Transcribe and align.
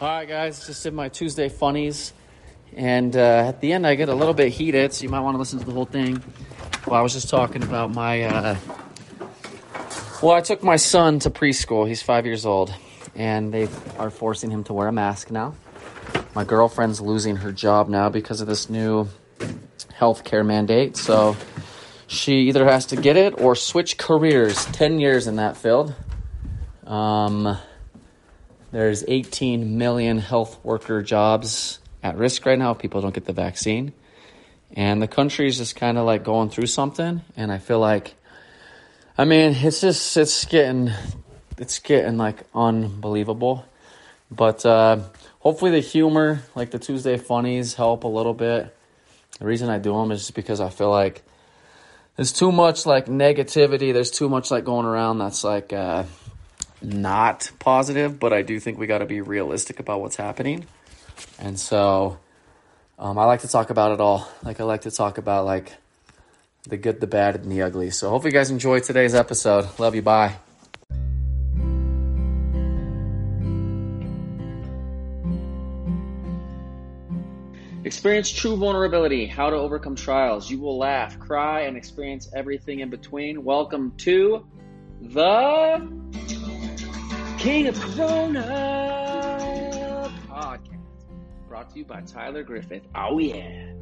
All 0.00 0.08
right, 0.08 0.26
guys, 0.26 0.66
just 0.66 0.82
did 0.82 0.94
my 0.94 1.10
Tuesday 1.10 1.50
funnies. 1.50 2.14
And 2.74 3.14
uh, 3.14 3.48
at 3.48 3.60
the 3.60 3.74
end, 3.74 3.86
I 3.86 3.96
get 3.96 4.08
a 4.08 4.14
little 4.14 4.32
bit 4.32 4.50
heated, 4.50 4.94
so 4.94 5.02
you 5.02 5.10
might 5.10 5.20
want 5.20 5.34
to 5.34 5.38
listen 5.38 5.58
to 5.58 5.66
the 5.66 5.72
whole 5.72 5.84
thing. 5.84 6.22
Well, 6.86 6.98
I 6.98 7.02
was 7.02 7.12
just 7.12 7.28
talking 7.28 7.62
about 7.62 7.92
my. 7.92 8.22
Uh... 8.22 8.56
Well, 10.22 10.32
I 10.32 10.40
took 10.40 10.62
my 10.62 10.76
son 10.76 11.18
to 11.18 11.30
preschool. 11.30 11.86
He's 11.86 12.02
five 12.02 12.24
years 12.24 12.46
old, 12.46 12.72
and 13.14 13.52
they 13.52 13.68
are 13.98 14.08
forcing 14.08 14.50
him 14.50 14.64
to 14.64 14.72
wear 14.72 14.88
a 14.88 14.92
mask 14.92 15.30
now. 15.30 15.54
My 16.34 16.44
girlfriend's 16.44 17.02
losing 17.02 17.36
her 17.36 17.52
job 17.52 17.90
now 17.90 18.08
because 18.08 18.40
of 18.40 18.46
this 18.46 18.70
new 18.70 19.06
healthcare 19.98 20.46
mandate. 20.46 20.96
So 20.96 21.36
she 22.06 22.48
either 22.48 22.64
has 22.64 22.86
to 22.86 22.96
get 22.96 23.18
it 23.18 23.38
or 23.38 23.54
switch 23.54 23.98
careers. 23.98 24.64
10 24.64 24.98
years 24.98 25.26
in 25.26 25.36
that 25.36 25.58
field. 25.58 25.94
Um, 26.86 27.58
there's 28.72 29.04
18 29.06 29.78
million 29.78 30.18
health 30.18 30.58
worker 30.64 31.02
jobs 31.02 31.78
at 32.02 32.16
risk 32.16 32.46
right 32.46 32.58
now 32.58 32.72
if 32.72 32.78
people 32.78 33.00
don't 33.00 33.14
get 33.14 33.24
the 33.24 33.32
vaccine. 33.32 33.92
And 34.72 35.02
the 35.02 35.08
country 35.08 35.48
is 35.48 35.58
just 35.58 35.74
kind 35.76 35.98
of 35.98 36.06
like 36.06 36.22
going 36.22 36.50
through 36.50 36.68
something. 36.68 37.22
And 37.36 37.50
I 37.50 37.58
feel 37.58 37.80
like, 37.80 38.14
I 39.18 39.24
mean, 39.24 39.52
it's 39.56 39.80
just, 39.80 40.16
it's 40.16 40.44
getting, 40.44 40.92
it's 41.58 41.80
getting 41.80 42.16
like 42.16 42.44
unbelievable. 42.54 43.64
But 44.30 44.64
uh, 44.64 45.00
hopefully 45.40 45.72
the 45.72 45.80
humor, 45.80 46.42
like 46.54 46.70
the 46.70 46.78
Tuesday 46.78 47.16
funnies, 47.16 47.74
help 47.74 48.04
a 48.04 48.08
little 48.08 48.34
bit. 48.34 48.74
The 49.40 49.46
reason 49.46 49.68
I 49.68 49.78
do 49.78 49.92
them 49.92 50.12
is 50.12 50.20
just 50.20 50.34
because 50.34 50.60
I 50.60 50.68
feel 50.68 50.90
like 50.90 51.22
there's 52.14 52.32
too 52.32 52.52
much 52.52 52.86
like 52.86 53.06
negativity. 53.06 53.92
There's 53.92 54.12
too 54.12 54.28
much 54.28 54.52
like 54.52 54.64
going 54.64 54.86
around 54.86 55.18
that's 55.18 55.42
like, 55.42 55.72
uh, 55.72 56.04
not 56.82 57.50
positive, 57.58 58.18
but 58.18 58.32
I 58.32 58.42
do 58.42 58.58
think 58.60 58.78
we 58.78 58.86
got 58.86 58.98
to 58.98 59.06
be 59.06 59.20
realistic 59.20 59.80
about 59.80 60.00
what's 60.00 60.16
happening. 60.16 60.66
And 61.38 61.58
so 61.58 62.18
um, 62.98 63.18
I 63.18 63.24
like 63.24 63.40
to 63.40 63.48
talk 63.48 63.70
about 63.70 63.92
it 63.92 64.00
all. 64.00 64.28
Like 64.42 64.60
I 64.60 64.64
like 64.64 64.82
to 64.82 64.90
talk 64.90 65.18
about 65.18 65.44
like 65.44 65.72
the 66.64 66.76
good, 66.76 67.00
the 67.00 67.06
bad, 67.06 67.36
and 67.36 67.50
the 67.50 67.62
ugly. 67.62 67.90
So 67.90 68.10
hopefully 68.10 68.32
you 68.32 68.38
guys 68.38 68.50
enjoyed 68.50 68.84
today's 68.84 69.14
episode. 69.14 69.78
Love 69.78 69.94
you. 69.94 70.02
Bye. 70.02 70.36
Experience 77.82 78.30
true 78.30 78.56
vulnerability, 78.56 79.26
how 79.26 79.48
to 79.48 79.56
overcome 79.56 79.96
trials. 79.96 80.50
You 80.50 80.60
will 80.60 80.76
laugh, 80.76 81.18
cry, 81.18 81.62
and 81.62 81.78
experience 81.78 82.28
everything 82.36 82.80
in 82.80 82.90
between. 82.90 83.42
Welcome 83.42 83.94
to 83.98 84.46
the 85.00 85.88
King 87.40 87.68
of 87.68 87.80
Corona 87.80 88.42
podcast, 90.28 90.76
brought 91.48 91.70
to 91.70 91.78
you 91.78 91.86
by 91.86 92.02
Tyler 92.02 92.42
Griffith. 92.42 92.82
Oh, 92.94 93.18
yeah. 93.18 93.72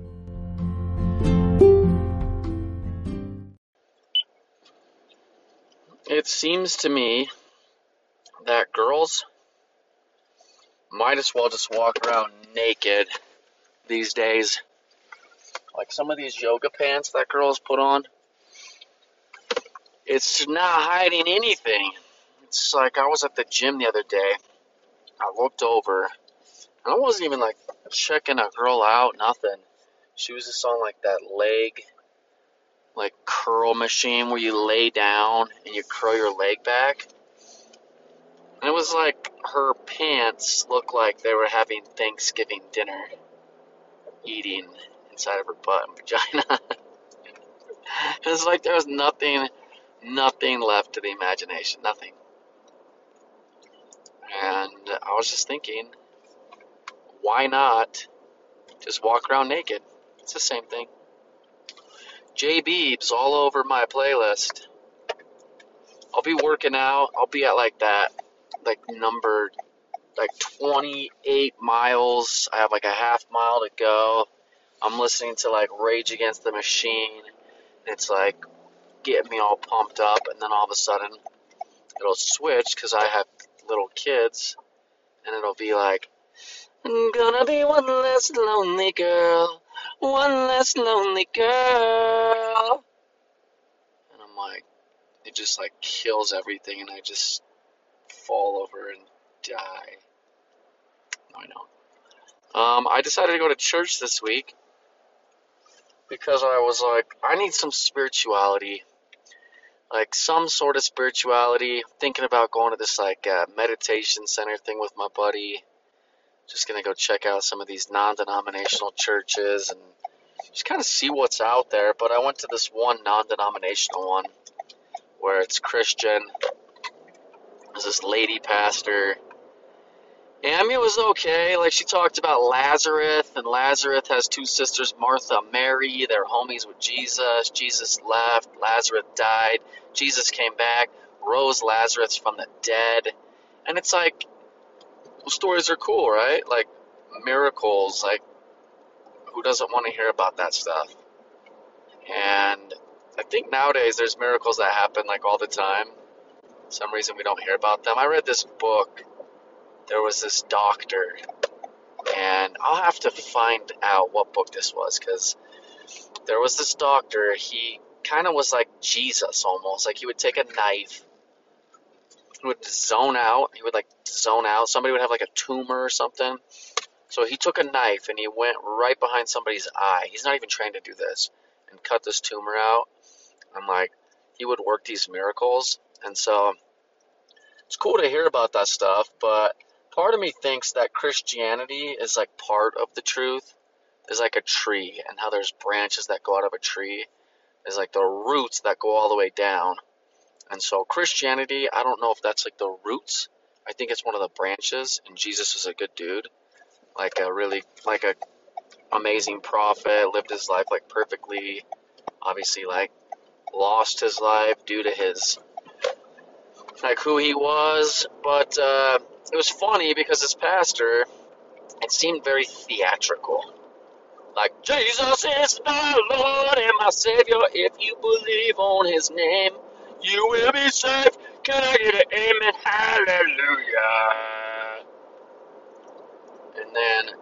It 6.09 6.29
seems 6.29 6.77
to 6.77 6.89
me 6.89 7.31
that 8.47 8.73
girls 8.73 9.25
might 10.93 11.19
as 11.19 11.33
well 11.35 11.49
just 11.49 11.69
walk 11.75 11.99
around 12.07 12.31
naked 12.55 13.09
these 13.89 14.15
days. 14.15 14.63
Like 15.77 15.91
some 15.91 16.13
of 16.13 16.17
these 16.17 16.41
yoga 16.41 16.71
pants 16.71 17.11
that 17.11 17.27
girls 17.27 17.59
put 17.59 17.81
on, 17.81 18.05
it's 20.07 20.47
not 20.47 20.83
hiding 20.83 21.25
anything. 21.27 21.91
It's 22.49 22.73
like 22.75 22.97
I 22.97 23.07
was 23.07 23.25
at 23.25 23.37
the 23.37 23.45
gym 23.49 23.77
the 23.79 23.87
other 23.87 24.03
day. 24.09 24.33
I 25.21 25.33
looked 25.37 25.63
over, 25.63 26.05
and 26.85 26.95
I 26.95 26.99
wasn't 26.99 27.27
even 27.27 27.41
like 27.41 27.59
checking 27.91 28.39
a 28.39 28.49
girl 28.57 28.83
out, 28.83 29.17
nothing. 29.19 29.57
She 30.15 30.33
was 30.33 30.47
just 30.47 30.65
on 30.65 30.81
like 30.81 31.01
that 31.03 31.21
leg, 31.37 31.83
like 32.97 33.13
curl 33.27 33.75
machine 33.75 34.31
where 34.31 34.39
you 34.39 34.67
lay 34.67 34.89
down 34.89 35.49
and 35.67 35.75
you 35.75 35.83
curl 35.83 36.17
your 36.17 36.35
leg 36.35 36.65
back. 36.65 37.07
And 38.63 38.71
it 38.71 38.75
was 38.75 38.95
like 38.95 39.31
her 39.53 39.75
pants 39.75 40.67
looked 40.71 40.95
like 40.95 41.21
they 41.21 41.35
were 41.35 41.49
having 41.49 41.83
Thanksgiving 41.97 42.63
dinner, 42.73 42.99
eating 44.25 44.67
inside 45.13 45.39
of 45.39 45.47
her 45.47 45.55
butt 45.63 45.87
and 45.87 45.99
vagina. 46.43 46.61
it 48.25 48.31
was 48.31 48.47
like 48.47 48.63
there 48.63 48.75
was 48.75 48.87
nothing, 48.87 49.49
nothing 50.03 50.61
left 50.61 50.95
to 50.95 51.03
the 51.03 51.11
imagination, 51.11 51.83
nothing. 51.83 52.13
And 54.31 54.91
I 55.03 55.15
was 55.17 55.31
just 55.31 55.49
thinking, 55.49 55.91
why 57.23 57.47
not 57.47 58.07
just 58.81 59.03
walk 59.03 59.31
around 59.31 59.49
naked? 59.49 59.83
It's 60.21 60.33
the 60.33 60.41
same 60.41 60.65
thing. 60.67 60.87
J 62.35 62.63
Beebs 62.63 63.11
all 63.11 63.35
over 63.35 63.65
my 63.65 63.87
playlist. 63.87 64.67
I'll 66.15 66.23
be 66.23 66.35
working 66.35 66.75
out. 66.75 67.09
I'll 67.19 67.27
be 67.27 67.45
at 67.45 67.53
like 67.53 67.79
that, 67.81 68.09
like 68.65 68.81
number, 68.89 69.51
like 70.17 70.31
28 70.59 71.55
miles. 71.61 72.49
I 72.53 72.59
have 72.59 72.71
like 72.71 72.85
a 72.85 72.91
half 72.91 73.25
mile 73.31 73.61
to 73.61 73.71
go. 73.77 74.27
I'm 74.81 74.99
listening 74.99 75.37
to 75.37 75.51
like 75.51 75.69
Rage 75.81 76.13
Against 76.13 76.45
the 76.45 76.53
Machine. 76.53 77.23
It's 77.87 78.09
like 78.09 78.37
getting 79.03 79.31
me 79.31 79.39
all 79.39 79.57
pumped 79.57 80.01
up, 80.01 80.21
and 80.31 80.41
then 80.41 80.53
all 80.53 80.65
of 80.65 80.71
a 80.71 80.77
sudden 80.77 81.11
it'll 82.01 82.15
switch 82.15 82.75
because 82.75 82.95
I 82.95 83.07
have 83.07 83.27
little 83.69 83.89
kids, 83.95 84.57
and 85.27 85.35
it'll 85.37 85.55
be 85.55 85.75
like, 85.75 86.09
I'm 86.85 87.13
gonna 87.13 87.45
be 87.45 87.65
one 87.65 87.87
less 87.87 88.31
lonely 88.31 88.93
girl, 88.93 89.63
one 89.99 90.31
less 90.47 90.77
lonely 90.77 91.29
girl. 91.35 92.85
And 94.13 94.23
I'm 94.23 94.37
like, 94.37 94.65
it 95.25 95.35
just 95.35 95.59
like 95.59 95.73
kills 95.81 96.33
everything, 96.33 96.81
and 96.81 96.91
I 96.91 97.01
just 97.01 97.43
fall 98.27 98.63
over 98.63 98.89
and 98.91 99.01
die. 99.43 99.97
No, 101.33 101.39
I 101.41 101.47
know. 101.47 102.61
Um, 102.61 102.89
I 102.91 103.03
decided 103.03 103.33
to 103.33 103.39
go 103.39 103.49
to 103.49 103.55
church 103.55 104.01
this 104.01 104.23
week 104.23 104.55
because 106.09 106.43
I 106.43 106.61
was 106.65 106.81
like, 106.81 107.07
I 107.23 107.37
need 107.37 107.53
some 107.53 107.71
spirituality 107.71 108.83
like 109.93 110.15
some 110.15 110.49
sort 110.49 110.77
of 110.77 110.83
spirituality. 110.83 111.83
Thinking 112.01 112.25
about 112.25 112.51
going 112.51 112.73
to 112.73 112.77
this 112.77 112.99
like 112.99 113.27
uh, 113.27 113.47
meditation 113.57 114.27
center 114.27 114.57
thing 114.57 114.79
with 114.81 114.93
my 114.97 115.09
buddy. 115.15 115.65
Just 116.49 116.67
gonna 116.67 116.83
go 116.83 116.95
check 116.95 117.27
out 117.27 117.45
some 117.45 117.61
of 117.61 117.67
these 117.67 117.91
non-denominational 117.91 118.93
churches 118.97 119.71
and 119.71 119.81
just 120.51 120.65
kind 120.65 120.81
of 120.81 120.87
see 120.87 121.11
what's 121.11 121.41
out 121.41 121.71
there. 121.71 121.93
But 121.99 122.11
I 122.11 122.25
went 122.25 122.39
to 122.39 122.49
this 122.51 122.69
one 122.69 123.03
non-denominational 123.05 124.09
one 124.09 124.25
where 125.21 125.41
it's 125.41 125.59
Christian. 125.59 126.21
There's 127.73 127.85
this 127.85 128.03
lady 128.03 128.39
pastor 128.39 129.17
it 130.43 130.81
was 130.81 130.99
okay. 131.11 131.57
Like, 131.57 131.73
she 131.73 131.85
talked 131.85 132.19
about 132.19 132.43
Lazarus, 132.43 133.31
and 133.35 133.47
Lazarus 133.47 134.09
has 134.09 134.29
two 134.29 134.47
sisters, 134.47 134.95
Martha 134.99 135.41
Mary. 135.53 136.07
They're 136.09 136.25
homies 136.25 136.67
with 136.67 136.79
Jesus. 136.79 137.51
Jesus 137.51 138.01
left. 138.09 138.49
Lazarus 138.61 139.05
died. 139.15 139.59
Jesus 139.95 140.31
came 140.31 140.55
back, 140.55 140.91
rose 141.27 141.63
Lazarus 141.63 142.17
from 142.17 142.37
the 142.37 142.47
dead. 142.63 143.09
And 143.67 143.79
it's 143.79 143.93
like, 143.93 144.27
well, 145.21 145.31
stories 145.31 145.71
are 145.71 145.77
cool, 145.77 146.09
right? 146.11 146.43
Like, 146.49 146.69
miracles. 147.25 148.03
Like, 148.05 148.23
who 149.35 149.43
doesn't 149.43 149.71
want 149.73 149.87
to 149.87 149.93
hear 149.93 150.09
about 150.09 150.37
that 150.37 150.55
stuff? 150.55 150.95
And 152.09 152.75
I 153.19 153.23
think 153.25 153.51
nowadays 153.51 153.97
there's 153.97 154.17
miracles 154.19 154.59
that 154.59 154.73
happen, 154.73 155.05
like, 155.07 155.25
all 155.25 155.39
the 155.39 155.47
time. 155.47 155.87
For 156.67 156.71
some 156.71 156.95
reason 156.95 157.17
we 157.17 157.25
don't 157.25 157.43
hear 157.43 157.55
about 157.55 157.85
them. 157.85 157.95
I 157.99 158.07
read 158.07 158.25
this 158.25 158.45
book 158.45 159.03
there 159.89 160.03
was 160.03 160.21
this 160.23 160.43
doctor, 160.43 161.17
and 162.17 162.57
I'll 162.61 162.83
have 162.83 163.01
to 163.01 163.11
find 163.11 163.71
out 163.83 164.13
what 164.13 164.33
book 164.33 164.51
this 164.53 164.73
was 164.75 164.99
because 164.99 165.37
there 166.27 166.41
was 166.41 166.57
this 166.57 166.75
doctor. 166.75 167.35
He 167.37 167.81
kind 168.05 168.27
of 168.27 168.35
was 168.35 168.53
like 168.53 168.69
Jesus 168.81 169.45
almost. 169.45 169.87
Like 169.87 169.99
he 169.99 170.07
would 170.07 170.19
take 170.19 170.37
a 170.37 170.45
knife, 170.45 171.05
he 172.41 172.47
would 172.47 172.65
zone 172.65 173.17
out. 173.17 173.51
He 173.55 173.63
would 173.63 173.75
like 173.75 173.89
zone 174.07 174.47
out. 174.47 174.69
Somebody 174.69 174.93
would 174.93 175.01
have 175.01 175.11
like 175.11 175.23
a 175.23 175.33
tumor 175.35 175.83
or 175.83 175.89
something. 175.89 176.37
So 177.09 177.27
he 177.27 177.37
took 177.37 177.59
a 177.59 177.65
knife 177.65 178.09
and 178.09 178.19
he 178.19 178.29
went 178.29 178.57
right 178.63 178.99
behind 178.99 179.29
somebody's 179.29 179.69
eye. 179.75 180.07
He's 180.11 180.25
not 180.25 180.37
even 180.37 180.49
trained 180.49 180.75
to 180.75 180.81
do 180.81 180.95
this 180.95 181.31
and 181.71 181.83
cut 181.83 182.05
this 182.05 182.21
tumor 182.21 182.55
out. 182.57 182.89
I'm 183.57 183.67
like, 183.67 183.93
he 184.39 184.45
would 184.45 184.61
work 184.65 184.85
these 184.85 185.09
miracles. 185.11 185.79
And 186.05 186.17
so 186.17 186.55
it's 187.67 187.77
cool 187.77 187.99
to 187.99 188.09
hear 188.09 188.27
about 188.27 188.53
that 188.53 188.69
stuff, 188.69 189.11
but 189.21 189.57
part 189.95 190.15
of 190.15 190.21
me 190.21 190.33
thinks 190.43 190.73
that 190.73 190.93
Christianity 190.93 191.97
is 192.01 192.17
like 192.17 192.37
part 192.39 192.75
of 192.81 192.89
the 192.95 193.03
truth. 193.03 193.55
Is 194.11 194.21
like 194.21 194.37
a 194.37 194.41
tree, 194.41 195.03
and 195.07 195.19
how 195.21 195.29
there's 195.29 195.53
branches 195.53 196.07
that 196.07 196.23
go 196.23 196.39
out 196.39 196.45
of 196.45 196.55
a 196.55 196.59
tree. 196.59 197.05
Is 197.67 197.77
like 197.77 197.93
the 197.93 198.03
roots 198.03 198.61
that 198.61 198.79
go 198.79 198.97
all 198.97 199.11
the 199.11 199.17
way 199.17 199.31
down. 199.35 199.77
And 200.51 200.63
so 200.63 200.85
Christianity, 200.85 201.69
I 201.71 201.83
don't 201.83 202.01
know 202.01 202.13
if 202.13 202.23
that's 202.23 202.47
like 202.47 202.57
the 202.57 202.75
roots. 202.85 203.29
I 203.69 203.75
think 203.75 203.91
it's 203.91 204.05
one 204.05 204.15
of 204.15 204.23
the 204.23 204.31
branches, 204.35 205.03
and 205.07 205.17
Jesus 205.17 205.55
was 205.55 205.67
a 205.67 205.75
good 205.75 205.91
dude, 205.95 206.29
like 206.97 207.19
a 207.21 207.31
really 207.31 207.63
like 207.85 208.05
a 208.05 208.15
amazing 208.91 209.41
prophet, 209.41 210.09
lived 210.15 210.31
his 210.31 210.49
life 210.49 210.67
like 210.71 210.89
perfectly. 210.89 211.65
Obviously, 212.23 212.65
like 212.65 212.91
lost 213.53 214.01
his 214.01 214.21
life 214.21 214.65
due 214.65 214.83
to 214.83 214.91
his 214.91 215.39
like 216.83 216.99
who 217.01 217.19
he 217.19 217.35
was, 217.35 218.07
but 218.23 218.59
uh, 218.59 218.99
it 219.33 219.37
was 219.37 219.49
funny 219.49 219.95
because 219.95 220.23
his 220.23 220.35
pastor, 220.35 221.05
it 221.83 221.93
seemed 221.93 222.25
very 222.25 222.45
theatrical. 222.45 223.45
Like 224.39 224.63
Jesus 224.63 225.25
is 225.25 225.61
my 225.67 225.99
Lord 226.11 226.59
and 226.59 226.73
my 226.79 226.91
Savior. 226.91 227.39
If 227.53 227.73
you 227.81 227.97
believe 228.01 228.59
on 228.59 228.87
His 228.87 229.11
name, 229.11 229.53
you 230.01 230.29
will 230.31 230.53
be 230.53 230.69
saved. 230.69 231.19
Can 231.43 231.61
I 231.61 231.77
get 231.77 231.95
an 231.95 232.03
amen? 232.13 232.53
Hallelujah. 232.63 233.97
And 236.57 236.77
then 236.77 237.17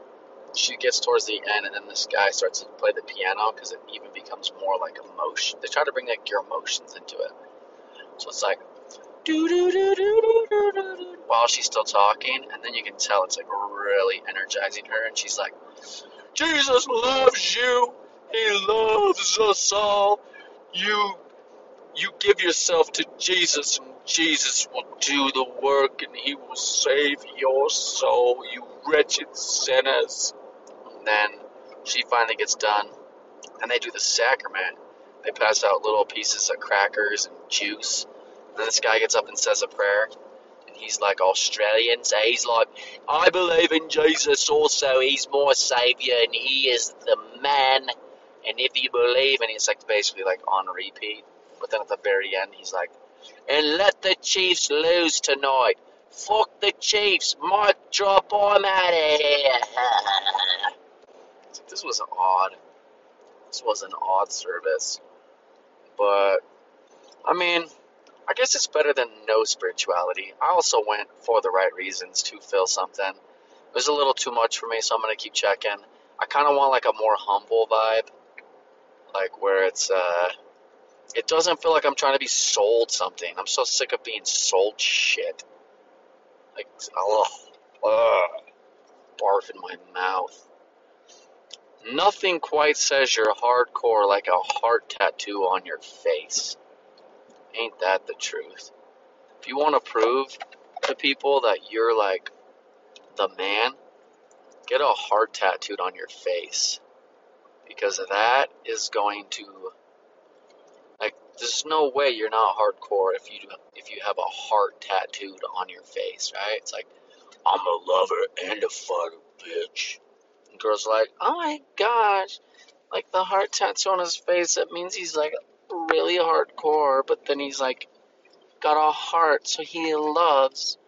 she 0.55 0.77
gets 0.77 1.01
towards 1.01 1.27
the 1.27 1.41
end, 1.55 1.65
and 1.67 1.75
then 1.75 1.87
this 1.89 2.07
guy 2.13 2.31
starts 2.31 2.61
to 2.61 2.67
play 2.79 2.93
the 2.95 3.03
piano 3.03 3.53
because 3.55 3.73
it 3.73 3.81
even 3.95 4.09
becomes 4.13 4.53
more 4.61 4.77
like 4.79 4.99
emotion. 5.15 5.59
They 5.63 5.69
try 5.69 5.85
to 5.85 5.93
bring 5.93 6.09
like 6.09 6.29
your 6.29 6.45
emotions 6.45 6.95
into 6.95 7.17
it. 7.17 7.33
So 8.19 8.29
it's 8.29 8.43
like 8.43 8.59
while 11.27 11.47
she's 11.49 11.67
still 11.67 11.85
talking, 11.85 12.47
and 12.53 12.63
then 12.63 12.75
you 12.75 12.83
can 12.83 12.97
tell 12.97 13.25
it's 13.25 13.37
like 13.37 13.47
really 13.49 14.23
energizing 14.29 14.85
her, 14.87 15.07
and 15.07 15.17
she's 15.17 15.39
like, 15.39 15.53
Jesus 16.35 16.87
loves 16.87 17.57
you. 17.57 17.93
He 18.33 18.67
loves 18.69 19.39
us 19.41 19.73
all. 19.73 20.21
You 20.73 21.15
you 21.97 22.11
give 22.21 22.43
yourself 22.43 22.93
to 22.93 23.05
Jesus, 23.19 23.79
and 23.79 23.89
Jesus 24.05 24.69
will 24.73 24.87
do 25.01 25.31
the 25.33 25.47
work, 25.63 26.03
and 26.03 26.15
He 26.15 26.35
will 26.35 26.57
save 26.57 27.17
your 27.39 27.71
soul, 27.71 28.45
you 28.53 28.65
wretched 28.87 29.35
sinners. 29.37 30.35
And 30.91 31.07
then 31.07 31.31
she 31.85 32.03
finally 32.11 32.37
gets 32.37 32.55
done, 32.55 32.89
and 33.63 33.71
they 33.71 33.79
do 33.79 33.91
the 33.91 34.01
sacrament. 34.01 34.77
They 35.25 35.31
pass 35.31 35.65
out 35.65 35.83
little 35.83 36.05
pieces 36.05 36.51
of 36.51 36.61
crackers 36.61 37.27
and 37.27 37.37
juice. 37.51 38.07
This 38.57 38.81
guy 38.81 38.99
gets 38.99 39.15
up 39.15 39.29
and 39.29 39.39
says 39.39 39.63
a 39.63 39.69
prayer. 39.69 40.09
And 40.67 40.77
he's 40.77 41.01
like 41.01 41.21
Australian, 41.21 42.05
so 42.05 42.17
he's 42.25 42.47
like, 42.47 42.69
I 43.09 43.31
believe 43.31 43.73
in 43.73 43.89
Jesus 43.89 44.49
also. 44.49 45.01
He's 45.01 45.29
my 45.33 45.53
savior, 45.55 46.15
and 46.25 46.35
he 46.35 46.69
is 46.69 46.95
the 47.05 47.17
man. 47.41 47.83
And 48.49 48.59
if 48.59 48.83
you 48.83 48.91
believe, 48.91 49.41
and 49.41 49.51
it's 49.51 49.69
like 49.69 49.87
basically 49.87 50.25
like 50.25 50.41
on 50.49 50.67
repeat. 50.75 51.25
But 51.61 51.71
then 51.71 51.81
at 51.81 51.89
the 51.89 51.99
very 52.03 52.37
end, 52.37 52.53
he's 52.55 52.73
like, 52.73 52.91
and 53.49 53.77
let 53.77 54.03
the 54.03 54.15
Chiefs 54.21 54.71
lose 54.71 55.21
tonight. 55.21 55.75
Fuck 56.11 56.61
the 56.61 56.73
Chiefs. 56.81 57.37
Mic 57.43 57.77
drop. 57.91 58.33
I'm 58.33 58.65
out 58.65 58.93
of 58.93 59.21
here. 59.21 59.61
this 61.69 61.85
was 61.85 62.01
odd. 62.01 62.57
This 63.49 63.63
was 63.65 63.83
an 63.83 63.93
odd 64.01 64.33
service. 64.33 65.01
But, 65.97 66.39
I 67.25 67.35
mean, 67.35 67.65
I 68.29 68.35
guess 68.35 68.55
it's 68.55 68.67
better 68.67 68.93
than 68.93 69.09
no 69.29 69.45
spirituality. 69.45 70.33
I 70.43 70.51
also 70.51 70.83
went 70.87 71.09
for 71.25 71.41
the 71.41 71.51
right 71.51 71.73
reasons 71.75 72.23
to 72.25 72.41
feel 72.41 72.67
something. 72.67 73.07
It 73.07 73.75
was 73.75 73.87
a 73.87 73.93
little 73.93 74.15
too 74.15 74.33
much 74.33 74.59
for 74.59 74.67
me, 74.67 74.81
so 74.81 74.97
I'm 74.97 75.03
to 75.03 75.17
keep 75.17 75.33
checking. 75.33 75.77
I 76.19 76.27
kind 76.27 76.47
of 76.49 76.57
want 76.57 76.73
like 76.73 76.87
a 76.87 76.93
more 76.99 77.15
humble 77.17 77.69
vibe. 77.71 78.09
Like 79.15 79.41
where 79.41 79.65
it's, 79.65 79.91
uh, 79.91 80.29
it 81.15 81.27
doesn't 81.27 81.63
feel 81.63 81.73
like 81.73 81.87
I'm 81.87 81.95
trying 81.95 82.15
to 82.15 82.19
be 82.19 82.27
sold 82.27 82.91
something. 82.91 83.33
I'm 83.39 83.47
so 83.47 83.65
sick 83.65 83.93
of 83.93 84.03
being 84.03 84.25
sold 84.25 84.81
shit. 84.81 85.45
Like, 86.57 86.67
oh, 86.97 87.27
ugh, 87.85 88.43
barf 89.21 89.51
in 89.51 89.61
my 89.61 89.77
mouth. 89.95 90.49
Nothing 91.93 92.41
quite 92.41 92.77
says 92.77 93.15
you're 93.17 93.33
hardcore 93.33 94.09
like 94.09 94.27
a 94.27 94.39
heart 94.59 94.89
tattoo 94.91 95.43
on 95.43 95.65
your 95.65 95.79
face. 95.79 96.57
Ain't 97.59 97.79
that 97.81 98.07
the 98.07 98.15
truth? 98.19 98.71
If 99.41 99.49
you 99.49 99.57
want 99.57 99.75
to 99.75 99.91
prove 99.91 100.27
to 100.83 100.95
people 100.95 101.43
that 101.43 101.71
you're 101.71 101.97
like 101.97 102.31
the 103.17 103.29
man, 103.37 103.73
get 104.67 104.81
a 104.81 104.87
heart 104.87 105.35
tattooed 105.35 105.81
on 105.81 105.95
your 105.95 106.09
face. 106.09 106.81
Because 107.67 107.99
that 108.11 108.47
is 108.65 108.91
going 108.93 109.25
to 109.31 109.45
like 111.01 111.15
there's 111.39 111.65
no 111.67 111.91
way 111.95 112.11
you're 112.11 112.31
not 112.31 112.57
hardcore 112.57 113.15
if 113.15 113.31
you 113.33 113.49
if 113.75 113.91
you 113.91 114.01
have 114.05 114.17
a 114.19 114.31
heart 114.31 114.81
tattooed 114.81 115.41
on 115.59 115.69
your 115.69 115.83
face, 115.83 116.33
right? 116.35 116.59
It's 116.59 116.73
like 116.73 116.87
I'm 117.47 117.61
a 117.61 117.79
lover 117.87 118.51
and 118.53 118.65
a 118.65 118.69
fighter, 118.69 119.17
bitch. 119.45 119.99
And 120.51 120.61
girls 120.61 120.87
like, 120.89 121.09
oh 121.21 121.37
my 121.37 121.61
gosh, 121.77 122.41
like 122.93 123.11
the 123.13 123.25
heart 123.25 123.53
tattoo 123.53 123.91
on 123.91 123.99
his 123.99 124.17
face. 124.17 124.55
That 124.55 124.73
means 124.73 124.95
he's 124.95 125.17
like 125.17 125.33
really 125.71 126.19
hardcore, 126.19 127.03
but 127.07 127.27
then 127.27 127.39
he's 127.39 127.61
like 127.61 127.89
got 128.61 128.77
a 128.77 128.93
heart, 128.93 129.47
so 129.47 129.63
he 129.63 129.95
loves. 129.95 130.79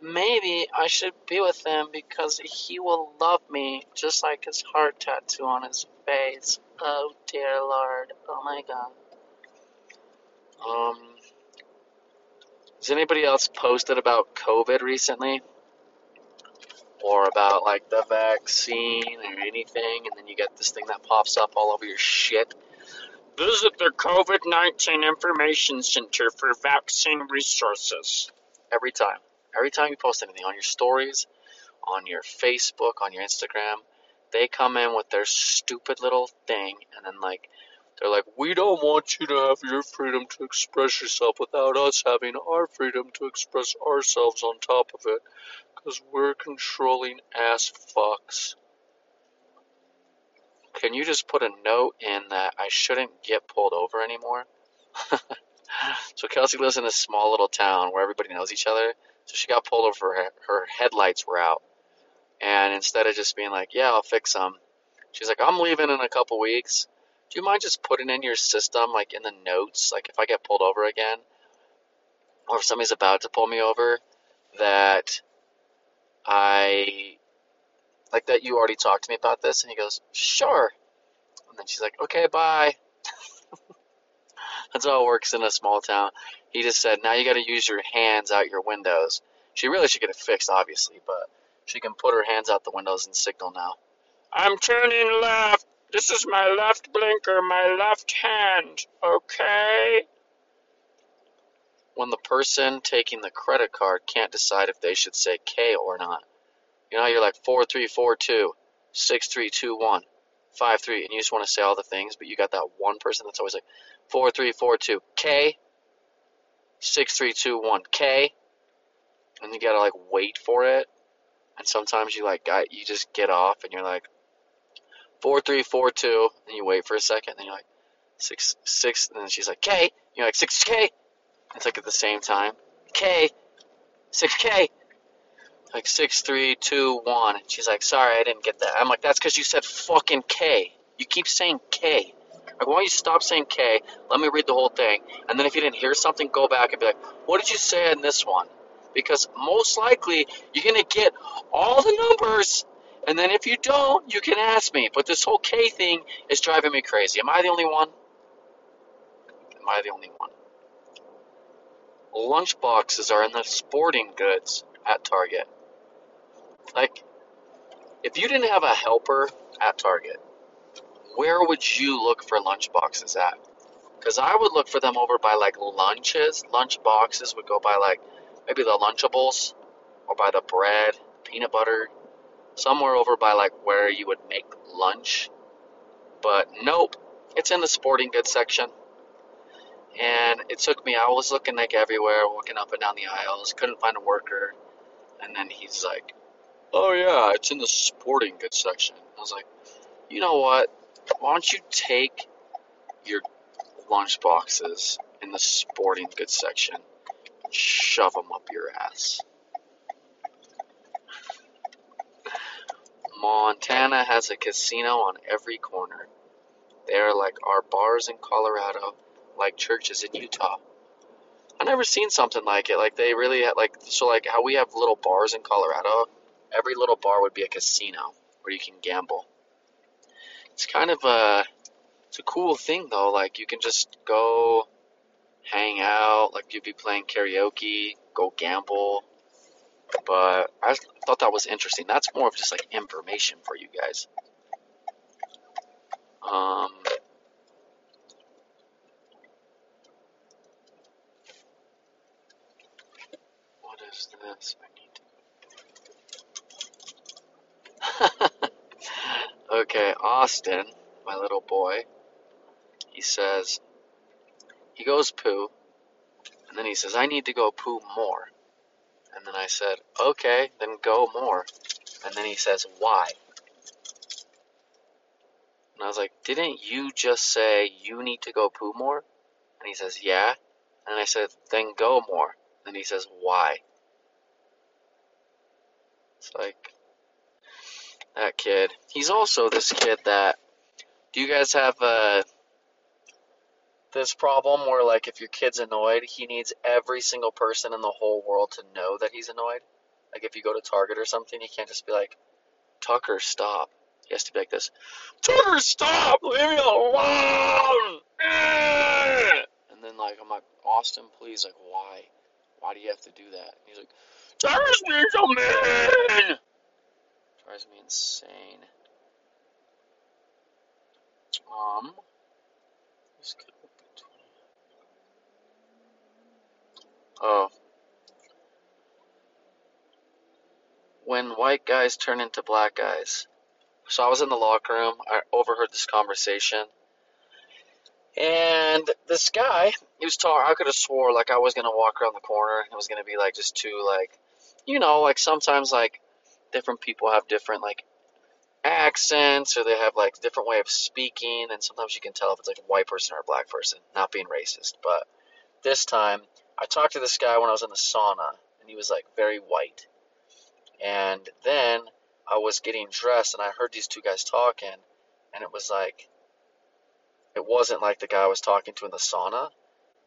Maybe 0.00 0.66
I 0.76 0.86
should 0.86 1.14
be 1.28 1.40
with 1.40 1.66
him 1.66 1.88
because 1.92 2.40
he 2.42 2.78
will 2.78 3.12
love 3.20 3.40
me 3.50 3.82
just 3.94 4.22
like 4.22 4.44
his 4.44 4.62
heart 4.62 5.00
tattoo 5.00 5.44
on 5.44 5.64
his 5.64 5.86
face. 6.06 6.60
Oh 6.80 7.12
dear 7.26 7.60
Lord. 7.60 8.12
Oh 8.28 8.42
my 8.44 8.62
God. 8.66 8.92
Um, 10.66 10.96
has 12.78 12.90
anybody 12.90 13.24
else 13.24 13.48
posted 13.48 13.98
about 13.98 14.34
COVID 14.34 14.82
recently? 14.82 15.42
Or 17.02 17.28
about 17.28 17.62
like 17.64 17.90
the 17.90 18.04
vaccine 18.08 19.18
or 19.18 19.40
anything, 19.40 20.02
and 20.04 20.16
then 20.16 20.26
you 20.26 20.34
get 20.34 20.56
this 20.56 20.70
thing 20.70 20.84
that 20.88 21.02
pops 21.04 21.36
up 21.36 21.52
all 21.56 21.72
over 21.72 21.84
your 21.84 21.98
shit. 21.98 22.54
Visit 23.38 23.78
the 23.78 23.92
COVID 23.96 24.40
19 24.46 25.04
Information 25.04 25.80
Center 25.80 26.28
for 26.36 26.52
vaccine 26.60 27.22
resources. 27.30 28.32
Every 28.72 28.90
time. 28.90 29.18
Every 29.56 29.70
time 29.70 29.90
you 29.90 29.96
post 29.96 30.24
anything 30.24 30.44
on 30.44 30.54
your 30.54 30.62
stories, 30.62 31.28
on 31.86 32.08
your 32.08 32.22
Facebook, 32.22 32.94
on 33.00 33.12
your 33.12 33.22
Instagram, 33.22 33.76
they 34.32 34.48
come 34.48 34.76
in 34.76 34.96
with 34.96 35.08
their 35.10 35.24
stupid 35.24 36.02
little 36.02 36.28
thing, 36.48 36.78
and 36.96 37.06
then 37.06 37.20
like 37.20 37.48
they're 38.00 38.10
like, 38.10 38.24
we 38.36 38.54
don't 38.54 38.82
want 38.82 39.18
you 39.20 39.28
to 39.28 39.34
have 39.34 39.58
your 39.62 39.84
freedom 39.84 40.24
to 40.36 40.42
express 40.42 41.00
yourself 41.00 41.36
without 41.38 41.76
us 41.76 42.02
having 42.04 42.34
our 42.34 42.66
freedom 42.66 43.04
to 43.20 43.26
express 43.26 43.76
ourselves 43.86 44.42
on 44.42 44.58
top 44.58 44.90
of 44.94 45.02
it, 45.06 45.22
because 45.76 46.02
we're 46.12 46.34
controlling 46.34 47.20
ass 47.36 47.72
fucks. 47.96 48.56
Can 50.80 50.94
you 50.94 51.04
just 51.04 51.28
put 51.28 51.42
a 51.42 51.50
note 51.64 51.96
in 52.00 52.22
that 52.30 52.54
I 52.58 52.68
shouldn't 52.68 53.22
get 53.22 53.48
pulled 53.48 53.72
over 53.72 54.00
anymore? 54.02 54.44
so 56.14 56.28
Kelsey 56.28 56.58
lives 56.58 56.76
in 56.76 56.84
a 56.84 56.90
small 56.90 57.30
little 57.30 57.48
town 57.48 57.92
where 57.92 58.02
everybody 58.02 58.32
knows 58.32 58.52
each 58.52 58.66
other. 58.66 58.92
So 59.26 59.34
she 59.34 59.46
got 59.48 59.64
pulled 59.64 59.86
over. 59.86 60.14
Her, 60.14 60.28
her 60.46 60.66
headlights 60.78 61.26
were 61.26 61.38
out. 61.38 61.62
And 62.40 62.72
instead 62.72 63.06
of 63.06 63.14
just 63.14 63.36
being 63.36 63.50
like, 63.50 63.74
yeah, 63.74 63.90
I'll 63.90 64.02
fix 64.02 64.32
them, 64.32 64.54
she's 65.12 65.28
like, 65.28 65.40
I'm 65.40 65.58
leaving 65.58 65.90
in 65.90 66.00
a 66.00 66.08
couple 66.08 66.38
weeks. 66.38 66.86
Do 67.30 67.40
you 67.40 67.44
mind 67.44 67.60
just 67.60 67.82
putting 67.82 68.08
in 68.08 68.22
your 68.22 68.36
system, 68.36 68.92
like 68.92 69.12
in 69.12 69.22
the 69.22 69.32
notes, 69.44 69.90
like 69.92 70.08
if 70.08 70.18
I 70.18 70.26
get 70.26 70.44
pulled 70.44 70.62
over 70.62 70.84
again, 70.86 71.18
or 72.48 72.58
if 72.58 72.64
somebody's 72.64 72.92
about 72.92 73.22
to 73.22 73.28
pull 73.28 73.46
me 73.46 73.60
over, 73.60 73.98
that 74.58 75.20
I 76.24 77.17
like 78.12 78.26
that 78.26 78.42
you 78.42 78.56
already 78.56 78.76
talked 78.76 79.04
to 79.04 79.10
me 79.10 79.16
about 79.16 79.42
this? 79.42 79.62
And 79.62 79.70
he 79.70 79.76
goes, 79.76 80.00
sure. 80.12 80.72
And 81.48 81.58
then 81.58 81.66
she's 81.66 81.80
like, 81.80 81.94
okay, 82.02 82.26
bye. 82.30 82.74
That's 84.72 84.86
how 84.86 85.02
it 85.02 85.06
works 85.06 85.34
in 85.34 85.42
a 85.42 85.50
small 85.50 85.80
town. 85.80 86.10
He 86.50 86.62
just 86.62 86.80
said, 86.80 86.98
now 87.02 87.14
you 87.14 87.24
got 87.24 87.34
to 87.34 87.50
use 87.50 87.68
your 87.68 87.82
hands 87.92 88.30
out 88.30 88.48
your 88.48 88.62
windows. 88.62 89.20
She 89.54 89.68
really 89.68 89.88
should 89.88 90.00
get 90.00 90.10
it 90.10 90.16
fixed, 90.16 90.50
obviously, 90.50 91.00
but 91.06 91.28
she 91.66 91.80
can 91.80 91.94
put 91.94 92.14
her 92.14 92.24
hands 92.24 92.48
out 92.48 92.64
the 92.64 92.70
windows 92.72 93.06
and 93.06 93.14
signal 93.14 93.52
now. 93.54 93.74
I'm 94.32 94.56
turning 94.58 95.20
left. 95.20 95.66
This 95.92 96.10
is 96.10 96.26
my 96.28 96.54
left 96.56 96.92
blinker, 96.92 97.40
my 97.42 97.76
left 97.78 98.12
hand, 98.12 98.78
okay? 99.02 100.02
When 101.94 102.10
the 102.10 102.18
person 102.18 102.80
taking 102.82 103.20
the 103.20 103.30
credit 103.30 103.72
card 103.72 104.02
can't 104.06 104.30
decide 104.30 104.68
if 104.68 104.80
they 104.80 104.94
should 104.94 105.16
say 105.16 105.38
K 105.44 105.74
or 105.74 105.98
not. 105.98 106.22
You 106.90 106.98
know, 106.98 107.06
you're 107.06 107.20
like 107.20 107.36
4342, 107.44 108.52
6321, 108.92 110.02
53, 110.58 111.04
and 111.04 111.12
you 111.12 111.20
just 111.20 111.32
want 111.32 111.46
to 111.46 111.52
say 111.52 111.62
all 111.62 111.76
the 111.76 111.82
things, 111.82 112.16
but 112.16 112.28
you 112.28 112.36
got 112.36 112.52
that 112.52 112.68
one 112.78 112.98
person 112.98 113.26
that's 113.26 113.38
always 113.38 113.54
like 113.54 113.64
4342, 114.10 115.00
K, 115.16 115.56
6321, 116.80 117.82
K, 117.90 118.32
and 119.42 119.52
you 119.52 119.60
gotta 119.60 119.78
like 119.78 119.92
wait 120.10 120.38
for 120.38 120.64
it. 120.64 120.86
And 121.58 121.66
sometimes 121.66 122.14
you 122.14 122.24
like 122.24 122.44
got 122.44 122.72
you 122.72 122.84
just 122.84 123.12
get 123.12 123.30
off 123.30 123.64
and 123.64 123.72
you're 123.72 123.82
like 123.82 124.04
four 125.20 125.40
three 125.40 125.62
four 125.62 125.90
two, 125.90 126.28
and 126.46 126.56
you 126.56 126.64
wait 126.64 126.86
for 126.86 126.96
a 126.96 127.00
second, 127.00 127.34
and 127.38 127.46
you're 127.46 127.54
like 127.54 127.66
six 128.18 128.56
six, 128.64 129.08
and 129.10 129.20
then 129.20 129.28
she's 129.28 129.48
like 129.48 129.60
K, 129.60 129.90
you're 130.16 130.26
like 130.26 130.36
six 130.36 130.62
K. 130.62 130.90
It's 131.56 131.64
like 131.64 131.78
at 131.78 131.84
the 131.84 131.90
same 131.90 132.20
time, 132.20 132.52
K, 132.92 133.30
six 134.10 134.36
K, 134.36 134.68
like 135.74 135.86
six 135.86 136.22
three 136.22 136.56
two 136.56 137.00
one. 137.04 137.36
And 137.36 137.50
she's 137.50 137.68
like, 137.68 137.82
sorry, 137.82 138.18
I 138.18 138.24
didn't 138.24 138.44
get 138.44 138.60
that. 138.60 138.72
I'm 138.78 138.88
like, 138.88 139.02
that's 139.02 139.18
because 139.18 139.36
you 139.36 139.44
said 139.44 139.64
fucking 139.64 140.22
K. 140.28 140.72
You 140.98 141.06
keep 141.06 141.28
saying 141.28 141.60
K. 141.70 142.14
Like, 142.58 142.66
why 142.66 142.74
don't 142.74 142.82
you 142.82 142.88
stop 142.88 143.22
saying 143.22 143.46
K? 143.48 143.80
Let 144.10 144.18
me 144.18 144.28
read 144.32 144.46
the 144.48 144.52
whole 144.52 144.68
thing, 144.68 145.00
and 145.28 145.38
then 145.38 145.46
if 145.46 145.54
you 145.54 145.60
didn't 145.60 145.76
hear 145.76 145.94
something, 145.94 146.28
go 146.32 146.48
back 146.48 146.72
and 146.72 146.80
be 146.80 146.86
like, 146.86 146.98
what 147.26 147.40
did 147.40 147.50
you 147.50 147.58
say 147.58 147.92
in 147.92 148.00
this 148.00 148.26
one? 148.26 148.48
Because 148.94 149.28
most 149.36 149.78
likely 149.78 150.26
you're 150.52 150.64
gonna 150.64 150.84
get 150.88 151.12
all 151.52 151.82
the 151.82 152.16
numbers, 152.20 152.64
and 153.06 153.16
then 153.16 153.30
if 153.30 153.46
you 153.46 153.56
don't, 153.62 154.12
you 154.12 154.20
can 154.20 154.38
ask 154.38 154.74
me. 154.74 154.90
But 154.92 155.06
this 155.06 155.22
whole 155.22 155.38
K 155.38 155.68
thing 155.68 156.02
is 156.28 156.40
driving 156.40 156.72
me 156.72 156.82
crazy. 156.82 157.20
Am 157.20 157.28
I 157.28 157.42
the 157.42 157.48
only 157.48 157.64
one? 157.64 157.88
Am 159.60 159.68
I 159.68 159.80
the 159.84 159.90
only 159.90 160.10
one? 160.16 160.30
Lunch 162.12 162.60
boxes 162.60 163.12
are 163.12 163.22
in 163.22 163.30
the 163.32 163.44
sporting 163.44 164.12
goods 164.16 164.64
at 164.84 165.04
Target. 165.04 165.46
Like, 166.74 167.02
if 168.02 168.18
you 168.18 168.28
didn't 168.28 168.50
have 168.50 168.62
a 168.62 168.74
helper 168.74 169.28
at 169.60 169.78
Target, 169.78 170.20
where 171.16 171.42
would 171.42 171.78
you 171.78 172.02
look 172.02 172.22
for 172.22 172.40
lunch 172.40 172.72
boxes 172.72 173.16
at? 173.16 173.38
Because 173.98 174.18
I 174.18 174.36
would 174.36 174.52
look 174.52 174.68
for 174.68 174.80
them 174.80 174.96
over 174.96 175.18
by 175.18 175.34
like 175.34 175.56
lunches. 175.58 176.44
Lunch 176.52 176.82
boxes 176.82 177.34
would 177.34 177.46
go 177.46 177.58
by 177.58 177.76
like 177.80 178.00
maybe 178.46 178.62
the 178.62 178.78
Lunchables 178.80 179.54
or 180.06 180.14
by 180.14 180.30
the 180.32 180.40
bread, 180.40 180.94
peanut 181.24 181.50
butter, 181.50 181.88
somewhere 182.54 182.94
over 182.94 183.16
by 183.16 183.32
like 183.32 183.52
where 183.66 183.90
you 183.90 184.06
would 184.06 184.18
make 184.28 184.46
lunch. 184.72 185.28
But 186.22 186.48
nope, 186.62 186.96
it's 187.36 187.50
in 187.50 187.60
the 187.60 187.68
sporting 187.68 188.10
goods 188.10 188.30
section. 188.30 188.66
And 190.00 190.40
it 190.48 190.60
took 190.60 190.84
me, 190.86 190.94
I 190.94 191.08
was 191.08 191.32
looking 191.32 191.56
like 191.56 191.74
everywhere, 191.74 192.22
walking 192.26 192.56
up 192.56 192.72
and 192.72 192.80
down 192.80 192.94
the 192.94 193.06
aisles, 193.06 193.52
couldn't 193.52 193.80
find 193.80 193.96
a 193.96 194.00
worker. 194.00 194.54
And 195.20 195.34
then 195.34 195.50
he's 195.50 195.84
like, 195.84 196.14
Oh 196.72 196.92
yeah, 196.92 197.32
it's 197.34 197.50
in 197.50 197.58
the 197.58 197.66
sporting 197.66 198.34
goods 198.38 198.58
section. 198.58 198.96
I 199.16 199.20
was 199.20 199.32
like, 199.32 199.46
you 200.10 200.20
know 200.20 200.38
what? 200.38 200.70
Why 201.20 201.32
don't 201.32 201.52
you 201.52 201.60
take 201.70 202.26
your 203.06 203.22
lunch 203.90 204.20
boxes 204.20 204.98
in 205.22 205.30
the 205.30 205.38
sporting 205.38 206.08
goods 206.16 206.34
section 206.34 206.76
shove 207.50 208.12
them 208.12 208.30
up 208.34 208.48
your 208.52 208.70
ass? 208.70 209.20
Montana 213.20 214.04
has 214.04 214.30
a 214.30 214.36
casino 214.36 214.90
on 214.90 215.14
every 215.28 215.58
corner. 215.58 216.06
They 216.86 216.94
are 216.94 217.14
like 217.14 217.34
our 217.44 217.62
bars 217.62 218.08
in 218.08 218.16
Colorado, 218.20 218.94
like 219.36 219.56
churches 219.56 220.04
in 220.04 220.20
Utah. 220.20 220.56
I 221.60 221.64
never 221.64 221.82
seen 221.82 222.10
something 222.10 222.44
like 222.44 222.70
it. 222.70 222.76
Like 222.76 222.94
they 222.94 223.14
really 223.14 223.42
had 223.42 223.54
like 223.56 223.74
so 223.80 224.06
like 224.06 224.26
how 224.26 224.44
we 224.44 224.54
have 224.54 224.68
little 224.74 224.98
bars 225.02 225.34
in 225.34 225.42
Colorado 225.42 226.06
every 226.56 226.74
little 226.74 226.96
bar 226.96 227.20
would 227.22 227.34
be 227.34 227.42
a 227.42 227.48
casino 227.48 228.14
where 228.42 228.52
you 228.52 228.58
can 228.58 228.74
gamble. 228.82 229.26
It's 230.52 230.66
kind 230.66 230.90
of 230.90 230.98
a 231.04 231.44
it's 232.08 232.18
a 232.18 232.22
cool 232.22 232.56
thing 232.56 232.88
though. 232.90 233.10
Like 233.12 233.38
you 233.38 233.46
can 233.46 233.60
just 233.60 233.96
go 234.06 234.68
hang 235.44 235.78
out, 235.80 236.30
like 236.34 236.52
you'd 236.52 236.64
be 236.64 236.72
playing 236.72 237.04
karaoke, 237.04 237.92
go 238.14 238.32
gamble. 238.36 239.04
But 240.06 240.50
I 240.62 240.76
thought 241.06 241.20
that 241.20 241.32
was 241.32 241.46
interesting. 241.46 241.86
That's 241.88 242.14
more 242.14 242.28
of 242.28 242.36
just 242.36 242.52
like 242.52 242.66
information 242.70 243.38
for 243.44 243.56
you 243.56 243.68
guys. 243.80 244.06
Um, 246.22 246.68
what 253.62 253.78
is 253.90 254.08
this? 254.22 254.56
okay, 259.52 259.94
Austin, 260.00 260.64
my 261.06 261.16
little 261.16 261.42
boy, 261.46 261.84
he 262.92 263.02
says, 263.02 263.60
he 264.74 264.84
goes 264.84 265.10
poo, 265.10 265.48
and 266.48 266.58
then 266.58 266.66
he 266.66 266.74
says, 266.74 266.94
I 266.94 267.06
need 267.06 267.26
to 267.26 267.32
go 267.32 267.50
poo 267.50 267.80
more. 267.96 268.28
And 269.14 269.26
then 269.26 269.34
I 269.34 269.46
said, 269.46 269.76
okay, 270.00 270.50
then 270.60 270.76
go 270.82 271.08
more. 271.12 271.44
And 272.04 272.14
then 272.14 272.24
he 272.24 272.36
says, 272.36 272.66
why? 272.78 273.06
And 275.74 275.84
I 275.84 275.86
was 275.86 275.96
like, 275.96 276.12
didn't 276.24 276.60
you 276.62 276.90
just 276.94 277.24
say 277.24 277.70
you 277.82 278.02
need 278.02 278.22
to 278.22 278.32
go 278.32 278.48
poo 278.48 278.72
more? 278.76 279.04
And 279.60 279.66
he 279.68 279.74
says, 279.74 280.02
yeah. 280.02 280.34
And 280.86 280.98
I 280.98 281.04
said, 281.04 281.28
then 281.50 281.72
go 281.76 282.02
more. 282.08 282.34
And 282.66 282.76
he 282.76 282.84
says, 282.84 283.06
why? 283.20 283.58
It's 286.18 286.32
like, 286.36 286.56
that 288.18 288.36
kid. 288.36 288.72
He's 288.92 289.10
also 289.10 289.48
this 289.48 289.72
kid 289.72 289.98
that. 290.04 290.36
Do 291.12 291.20
you 291.22 291.28
guys 291.28 291.54
have 291.54 291.74
uh, 291.80 292.22
this 293.92 294.12
problem 294.12 294.68
where, 294.68 294.84
like, 294.84 295.08
if 295.08 295.20
your 295.20 295.30
kid's 295.30 295.58
annoyed, 295.58 296.02
he 296.04 296.26
needs 296.26 296.52
every 296.64 297.00
single 297.00 297.32
person 297.32 297.72
in 297.72 297.80
the 297.80 297.92
whole 297.96 298.22
world 298.28 298.52
to 298.52 298.62
know 298.74 298.98
that 299.00 299.10
he's 299.12 299.28
annoyed? 299.28 299.60
Like, 300.12 300.24
if 300.24 300.36
you 300.36 300.42
go 300.42 300.52
to 300.52 300.60
Target 300.60 300.98
or 300.98 301.06
something, 301.06 301.40
he 301.40 301.48
can't 301.48 301.68
just 301.68 301.86
be 301.86 301.92
like, 301.92 302.16
Tucker, 302.80 303.18
stop. 303.20 303.70
He 304.06 304.14
has 304.14 304.24
to 304.24 304.32
be 304.32 304.38
like 304.38 304.50
this 304.50 304.70
Tucker, 305.22 305.60
stop! 305.60 306.20
Leave 306.22 306.40
me 306.40 306.56
alone! 306.56 308.00
And 309.70 309.82
then, 309.82 309.96
like, 309.96 310.18
I'm 310.20 310.28
like, 310.28 310.44
Austin, 310.64 311.04
please, 311.18 311.44
like, 311.44 311.54
why? 311.70 312.02
Why 312.60 312.74
do 312.74 312.80
you 312.80 312.90
have 312.90 313.00
to 313.02 313.10
do 313.10 313.30
that? 313.30 313.38
And 313.38 313.66
he's 313.66 313.78
like, 313.78 313.88
Tucker's 314.38 314.82
being 314.86 315.04
so 315.10 315.26
mean! 315.26 316.38
Drives 317.48 317.66
me 317.72 317.80
insane. 317.82 318.58
Um, 321.50 321.94
Oh. 327.20 327.48
When 331.04 331.30
white 331.30 331.66
guys 331.66 331.96
turn 331.96 332.20
into 332.20 332.44
black 332.44 332.76
guys. 332.76 333.26
So 333.88 334.04
I 334.04 334.08
was 334.08 334.20
in 334.20 334.28
the 334.28 334.36
locker 334.36 334.74
room. 334.74 334.94
I 335.08 335.20
overheard 335.32 335.70
this 335.72 335.86
conversation. 335.86 336.64
And 338.16 338.88
this 339.08 339.30
guy, 339.30 339.72
he 339.98 340.06
was 340.06 340.16
talking. 340.16 340.46
I 340.48 340.54
could 340.54 340.66
have 340.66 340.76
swore 340.76 341.12
like 341.12 341.30
I 341.30 341.38
was 341.38 341.54
gonna 341.54 341.74
walk 341.74 342.00
around 342.00 342.14
the 342.14 342.20
corner. 342.20 342.62
It 342.70 342.76
was 342.76 342.86
gonna 342.86 343.04
be 343.04 343.16
like 343.16 343.34
just 343.34 343.56
two 343.56 343.82
like, 343.84 344.10
you 344.66 344.78
know, 344.78 345.00
like 345.00 345.18
sometimes 345.18 345.72
like 345.72 346.00
different 346.52 346.80
people 346.80 347.10
have 347.10 347.28
different 347.28 347.62
like 347.62 347.84
accents 348.64 349.56
or 349.56 349.64
they 349.64 349.76
have 349.76 349.94
like 349.96 350.20
different 350.20 350.48
way 350.48 350.58
of 350.58 350.68
speaking 350.68 351.46
and 351.50 351.62
sometimes 351.62 351.94
you 351.94 352.00
can 352.00 352.12
tell 352.12 352.32
if 352.32 352.38
it's 352.40 352.48
like 352.48 352.58
a 352.58 352.66
white 352.66 352.86
person 352.86 353.16
or 353.16 353.20
a 353.20 353.26
black 353.26 353.48
person 353.48 353.78
not 353.94 354.12
being 354.12 354.26
racist. 354.26 354.74
But 354.82 355.04
this 355.62 355.84
time 355.84 356.20
i 356.58 356.66
talked 356.66 356.92
to 356.92 357.00
this 357.00 357.18
guy 357.18 357.38
when 357.38 357.48
i 357.48 357.52
was 357.52 357.62
in 357.62 357.70
the 357.70 357.76
sauna 357.76 358.30
and 358.60 358.68
he 358.68 358.76
was 358.76 358.90
like 358.90 359.04
very 359.16 359.38
white. 359.38 359.86
And 360.84 361.20
then 361.44 361.80
i 362.30 362.38
was 362.38 362.60
getting 362.60 362.88
dressed 362.90 363.34
and 363.34 363.42
i 363.42 363.50
heard 363.56 363.72
these 363.72 363.88
two 363.88 364.02
guys 364.02 364.24
talking 364.24 364.68
and 365.34 365.42
it 365.42 365.52
was 365.52 365.70
like 365.70 366.08
it 367.36 367.44
wasn't 367.46 367.82
like 367.82 368.00
the 368.00 368.08
guy 368.08 368.24
i 368.24 368.28
was 368.28 368.40
talking 368.40 368.74
to 368.74 368.84
in 368.84 368.90
the 368.90 368.98
sauna. 368.98 369.50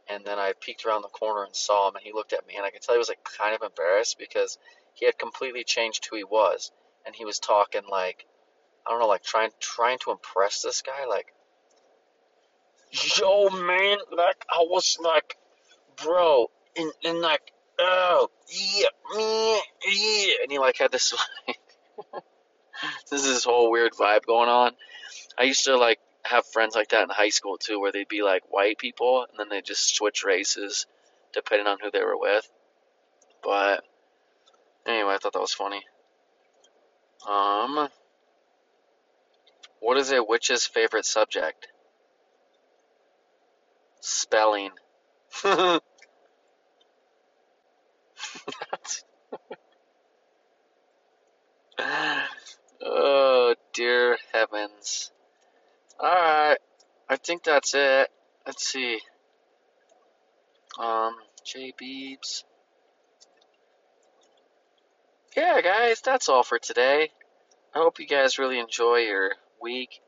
And 0.09 0.25
then 0.25 0.39
i 0.39 0.53
peeked 0.59 0.85
around 0.85 1.03
the 1.03 1.07
corner 1.07 1.45
and 1.45 1.55
saw 1.55 1.87
him 1.87 1.95
and 1.95 2.03
he 2.03 2.11
looked 2.11 2.33
at 2.33 2.45
me 2.47 2.57
and 2.57 2.65
i 2.65 2.69
could 2.69 2.81
tell 2.81 2.95
he 2.95 2.99
was 2.99 3.09
like 3.09 3.23
kind 3.23 3.55
of 3.55 3.61
embarrassed 3.61 4.19
because 4.19 4.57
he 4.93 5.05
had 5.05 5.17
completely 5.17 5.63
changed 5.63 6.07
who 6.09 6.17
he 6.17 6.23
was, 6.23 6.71
and 7.05 7.15
he 7.15 7.25
was 7.25 7.39
talking 7.39 7.83
like 7.89 8.25
I 8.85 8.91
don't 8.91 8.99
know, 8.99 9.07
like 9.07 9.23
trying 9.23 9.51
trying 9.59 9.99
to 9.99 10.11
impress 10.11 10.61
this 10.61 10.81
guy, 10.81 11.05
like, 11.07 11.27
yo 12.91 13.49
man, 13.49 13.97
like 14.11 14.45
I 14.49 14.59
was 14.61 14.97
like, 14.99 15.37
bro, 16.03 16.49
and 16.75 16.91
and 17.03 17.19
like, 17.19 17.51
oh 17.79 18.29
yeah, 18.49 18.87
me, 19.15 19.61
yeah, 19.87 20.33
and 20.43 20.51
he 20.51 20.59
like 20.59 20.77
had 20.77 20.91
this 20.91 21.13
like, 21.47 21.59
this 23.09 23.23
is 23.23 23.33
this 23.33 23.43
whole 23.43 23.71
weird 23.71 23.93
vibe 23.93 24.25
going 24.25 24.49
on. 24.49 24.71
I 25.37 25.43
used 25.43 25.65
to 25.65 25.77
like 25.77 25.99
have 26.23 26.45
friends 26.47 26.75
like 26.75 26.89
that 26.89 27.03
in 27.03 27.09
high 27.09 27.29
school 27.29 27.57
too, 27.57 27.79
where 27.79 27.91
they'd 27.91 28.07
be 28.07 28.23
like 28.23 28.43
white 28.49 28.77
people, 28.77 29.25
and 29.29 29.39
then 29.39 29.49
they 29.49 29.61
just 29.61 29.95
switch 29.95 30.23
races 30.23 30.87
depending 31.33 31.67
on 31.67 31.77
who 31.81 31.91
they 31.91 32.03
were 32.03 32.17
with. 32.17 32.49
But 33.43 33.83
Anyway, 34.87 35.13
I 35.13 35.17
thought 35.17 35.33
that 35.33 35.39
was 35.39 35.53
funny. 35.53 35.83
Um, 37.29 37.89
what 39.79 39.97
is 39.97 40.11
a 40.11 40.23
witch's 40.23 40.65
favorite 40.65 41.05
subject? 41.05 41.67
Spelling. 43.99 44.71
oh, 45.43 45.79
dear 53.73 54.17
heavens. 54.33 55.11
Alright, 55.99 56.57
I 57.07 57.15
think 57.17 57.43
that's 57.43 57.75
it. 57.75 58.09
Let's 58.45 58.67
see. 58.67 58.99
Um, 60.79 61.15
J 61.45 61.73
Beebs. 61.79 62.43
Yeah, 65.35 65.61
guys, 65.61 66.01
that's 66.01 66.29
all 66.29 66.43
for 66.43 66.59
today. 66.59 67.09
I 67.73 67.79
hope 67.79 67.99
you 67.99 68.07
guys 68.07 68.37
really 68.37 68.59
enjoy 68.59 68.97
your 68.97 69.31
week. 69.61 70.01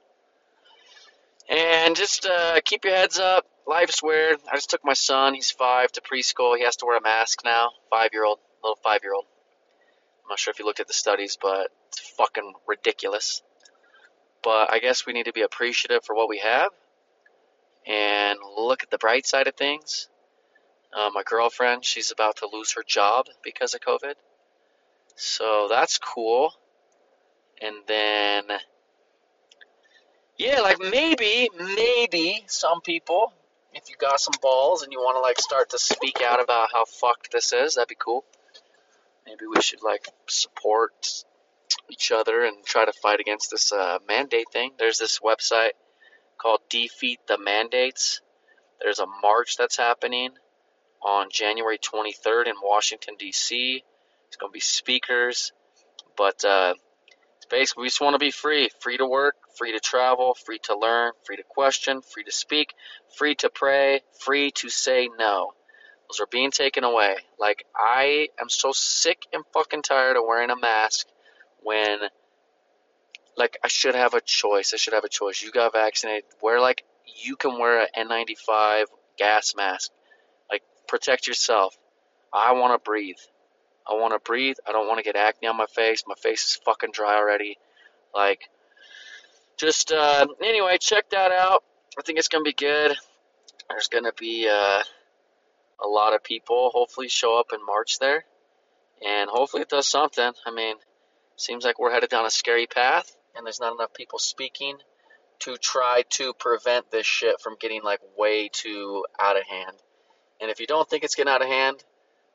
And 1.50 1.96
just 1.96 2.25
uh, 2.25 2.60
keep 2.63 2.86
your 2.86 2.96
heads 2.96 3.20
up. 3.20 3.46
Life's 3.65 4.03
weird. 4.03 4.39
I 4.51 4.56
just 4.56 4.70
took 4.70 4.84
my 4.84 4.94
son, 4.94 5.34
he's 5.34 5.51
five, 5.51 5.92
to 5.94 6.01
preschool. 6.01 6.58
He 6.58 6.63
has 6.63 6.75
to 6.77 6.86
wear 6.86 6.98
a 6.98 7.01
mask 7.01 7.42
now. 7.46 7.70
Five 7.89 8.10
year 8.12 8.25
old, 8.25 8.39
little 8.62 8.77
five 8.84 9.00
year 9.03 9.13
old. 9.13 9.25
I'm 10.24 10.30
not 10.30 10.39
sure 10.39 10.51
if 10.51 10.60
you 10.60 10.65
looked 10.65 10.82
at 10.82 10.88
the 10.88 10.94
studies, 10.94 11.38
but 11.42 11.70
it's 11.88 12.00
fucking 12.00 12.53
ridiculous. 12.68 13.42
But 14.44 14.72
I 14.72 14.80
guess 14.80 15.06
we 15.06 15.13
need 15.13 15.25
to 15.25 15.34
be 15.34 15.42
appreciative 15.42 16.03
for 16.03 16.15
what 16.15 16.27
we 16.27 16.39
have 16.39 16.70
and 17.88 18.39
look 18.58 18.84
at 18.84 18.92
the 18.92 18.98
bright 18.98 19.25
side 19.25 19.48
of 19.48 19.56
things. 19.56 20.10
Uh, 20.94 21.10
my 21.13 21.24
girlfriend, 21.25 21.86
she's 21.86 22.12
about 22.12 22.38
to 22.38 22.50
lose 22.51 22.74
her 22.74 22.84
job 22.86 23.27
because 23.44 23.74
of 23.74 23.82
COVID. 23.82 24.13
So 25.15 25.67
that's 25.70 25.98
cool. 25.98 26.53
And 27.62 27.75
then, 27.88 28.43
yeah, 30.38 30.62
like 30.62 30.79
maybe, 30.79 31.50
maybe 31.58 32.43
some 32.48 32.82
people, 32.82 33.32
if 33.74 33.89
you 33.89 33.96
got 34.00 34.20
some 34.20 34.34
balls 34.41 34.84
and 34.84 34.91
you 34.91 35.00
want 35.00 35.17
to 35.17 35.22
like 35.22 35.39
start 35.39 35.70
to 35.72 35.79
speak 35.79 36.22
out 36.22 36.41
about 36.41 36.70
how 36.74 36.86
fucked 36.86 37.32
this 37.32 37.53
is, 37.53 37.75
that'd 37.75 37.88
be 37.88 37.96
cool. 37.98 38.25
Maybe 39.25 39.46
we 39.53 39.62
should 39.62 39.84
like 39.84 40.08
support 40.27 41.24
each 41.89 42.12
other 42.12 42.43
and 42.43 42.63
try 42.65 42.86
to 42.86 42.93
fight 42.93 43.20
against 43.20 43.51
this 43.51 43.72
uh, 43.72 44.00
mandate 44.08 44.50
thing. 44.51 44.72
There's 44.77 44.98
this 44.98 45.20
website 45.20 45.72
called 46.38 46.60
Defeat 46.70 47.20
the 47.27 47.38
Mandates. 47.38 48.22
There's 48.82 49.00
a 49.00 49.05
march 49.22 49.55
that's 49.58 49.77
happening 49.77 50.32
on 51.01 51.27
January 51.32 51.77
23rd 51.77 52.48
in 52.48 52.55
Washington, 52.62 53.15
D.C. 53.17 53.84
It's 54.34 54.38
going 54.40 54.50
to 54.50 54.54
be 54.54 54.62
speakers, 54.62 55.52
but 56.18 56.44
uh, 56.44 56.74
basically 57.52 57.84
we 57.84 57.88
just 57.90 58.02
want 58.02 58.16
to 58.16 58.18
be 58.18 58.32
free 58.32 58.68
free 58.80 58.98
to 58.98 59.06
work, 59.06 59.36
free 59.60 59.74
to 59.74 59.80
travel, 59.80 60.34
free 60.34 60.58
to 60.63 60.75
learn, 60.75 61.12
free 61.24 61.38
to 61.38 61.44
question, 61.48 62.02
free 62.02 62.24
to 62.24 62.32
speak, 62.32 62.74
free 63.16 63.36
to 63.36 63.52
pray, 63.52 64.02
free 64.22 64.50
to 64.56 64.70
say 64.70 65.08
no. 65.20 65.52
Those 66.10 66.20
are 66.20 66.28
being 66.32 66.50
taken 66.50 66.84
away. 66.84 67.18
Like, 67.38 67.63
I 67.75 68.30
am 68.42 68.50
so 68.50 68.72
sick 68.74 69.28
and 69.32 69.44
fucking 69.54 69.84
tired 69.84 70.18
of 70.18 70.24
wearing 70.28 70.50
a 70.50 70.56
mask 70.56 71.06
when 71.62 72.00
like 73.38 73.60
I 73.63 73.68
should 73.68 73.94
have 73.94 74.16
a 74.16 74.22
choice. 74.22 74.74
I 74.74 74.78
should 74.78 74.94
have 74.94 75.04
a 75.04 75.10
choice. 75.10 75.44
You 75.44 75.52
got 75.52 75.74
vaccinated. 75.74 76.24
Wear 76.42 76.60
like 76.60 76.84
you 77.24 77.36
can 77.36 77.60
wear 77.60 77.88
an 77.96 78.10
N95 78.10 78.86
gas 79.16 79.54
mask. 79.56 79.92
Like 80.52 80.63
protect 80.88 81.28
yourself. 81.28 81.78
I 82.34 82.54
want 82.54 82.74
to 82.74 82.84
breathe. 82.84 83.18
I 83.88 83.94
want 83.96 84.13
to 84.13 84.20
breathe. 84.20 84.58
I 84.68 84.72
don't 84.72 84.88
want 84.88 85.00
to 85.00 85.04
get 85.04 85.16
acne 85.16 85.48
on 85.48 85.58
my 85.58 85.66
face. 85.66 86.04
My 86.08 86.16
face 86.16 86.44
is 86.44 86.60
fucking 86.66 86.92
dry 86.94 87.16
already. 87.16 87.58
Like 88.13 88.50
just 89.58 89.92
uh, 89.92 90.28
anyway, 90.42 90.78
check 90.80 91.10
that 91.12 91.32
out. 91.32 91.63
I 91.98 92.02
think 92.02 92.20
it's 92.20 92.28
gonna 92.28 92.44
be 92.44 92.54
good. 92.54 92.96
There's 93.70 93.88
gonna 93.88 94.13
be 94.18 94.48
uh, 94.50 94.82
a 95.84 95.88
lot 95.88 96.16
of 96.16 96.24
people 96.24 96.72
hopefully 96.74 97.10
show 97.10 97.40
up 97.40 97.48
in 97.54 97.66
March 97.66 98.00
there, 98.00 98.25
and 99.06 99.30
hopefully 99.30 99.63
it 99.63 99.70
does 99.70 99.88
something. 99.88 100.32
I 100.46 100.52
mean, 100.52 100.75
seems 101.36 101.66
like 101.66 101.80
we're 101.80 101.92
headed 101.92 102.10
down 102.10 102.25
a 102.25 102.32
scary 102.32 102.68
path 102.68 103.16
and 103.36 103.46
there's 103.46 103.60
not 103.60 103.74
enough 103.74 103.94
people 103.94 104.20
speaking 104.20 104.78
to 105.40 105.58
try 105.58 106.04
to 106.10 106.34
prevent 106.34 106.92
this 106.92 107.06
shit 107.06 107.42
from 107.42 107.56
getting 107.60 107.84
like 107.84 108.00
way 108.18 108.50
too 108.52 109.06
out 109.20 109.38
of 109.38 109.44
hand. 109.44 109.75
And 110.42 110.52
if 110.52 110.60
you 110.60 110.68
don't 110.68 110.90
think 110.90 111.04
it's 111.04 111.16
getting 111.16 111.32
out 111.32 111.42
of 111.42 111.48
hand, 111.48 111.84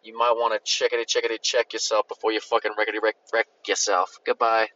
you 0.03 0.17
might 0.17 0.33
want 0.33 0.53
to 0.55 0.61
check 0.71 0.93
it, 0.93 1.43
check 1.43 1.73
yourself 1.73 2.09
before 2.09 2.33
you 2.33 2.41
fucking 2.41 2.73
wreck 2.79 2.89
wreck, 3.03 3.17
wreck 3.33 3.47
yourself. 3.67 4.19
Goodbye. 4.25 4.69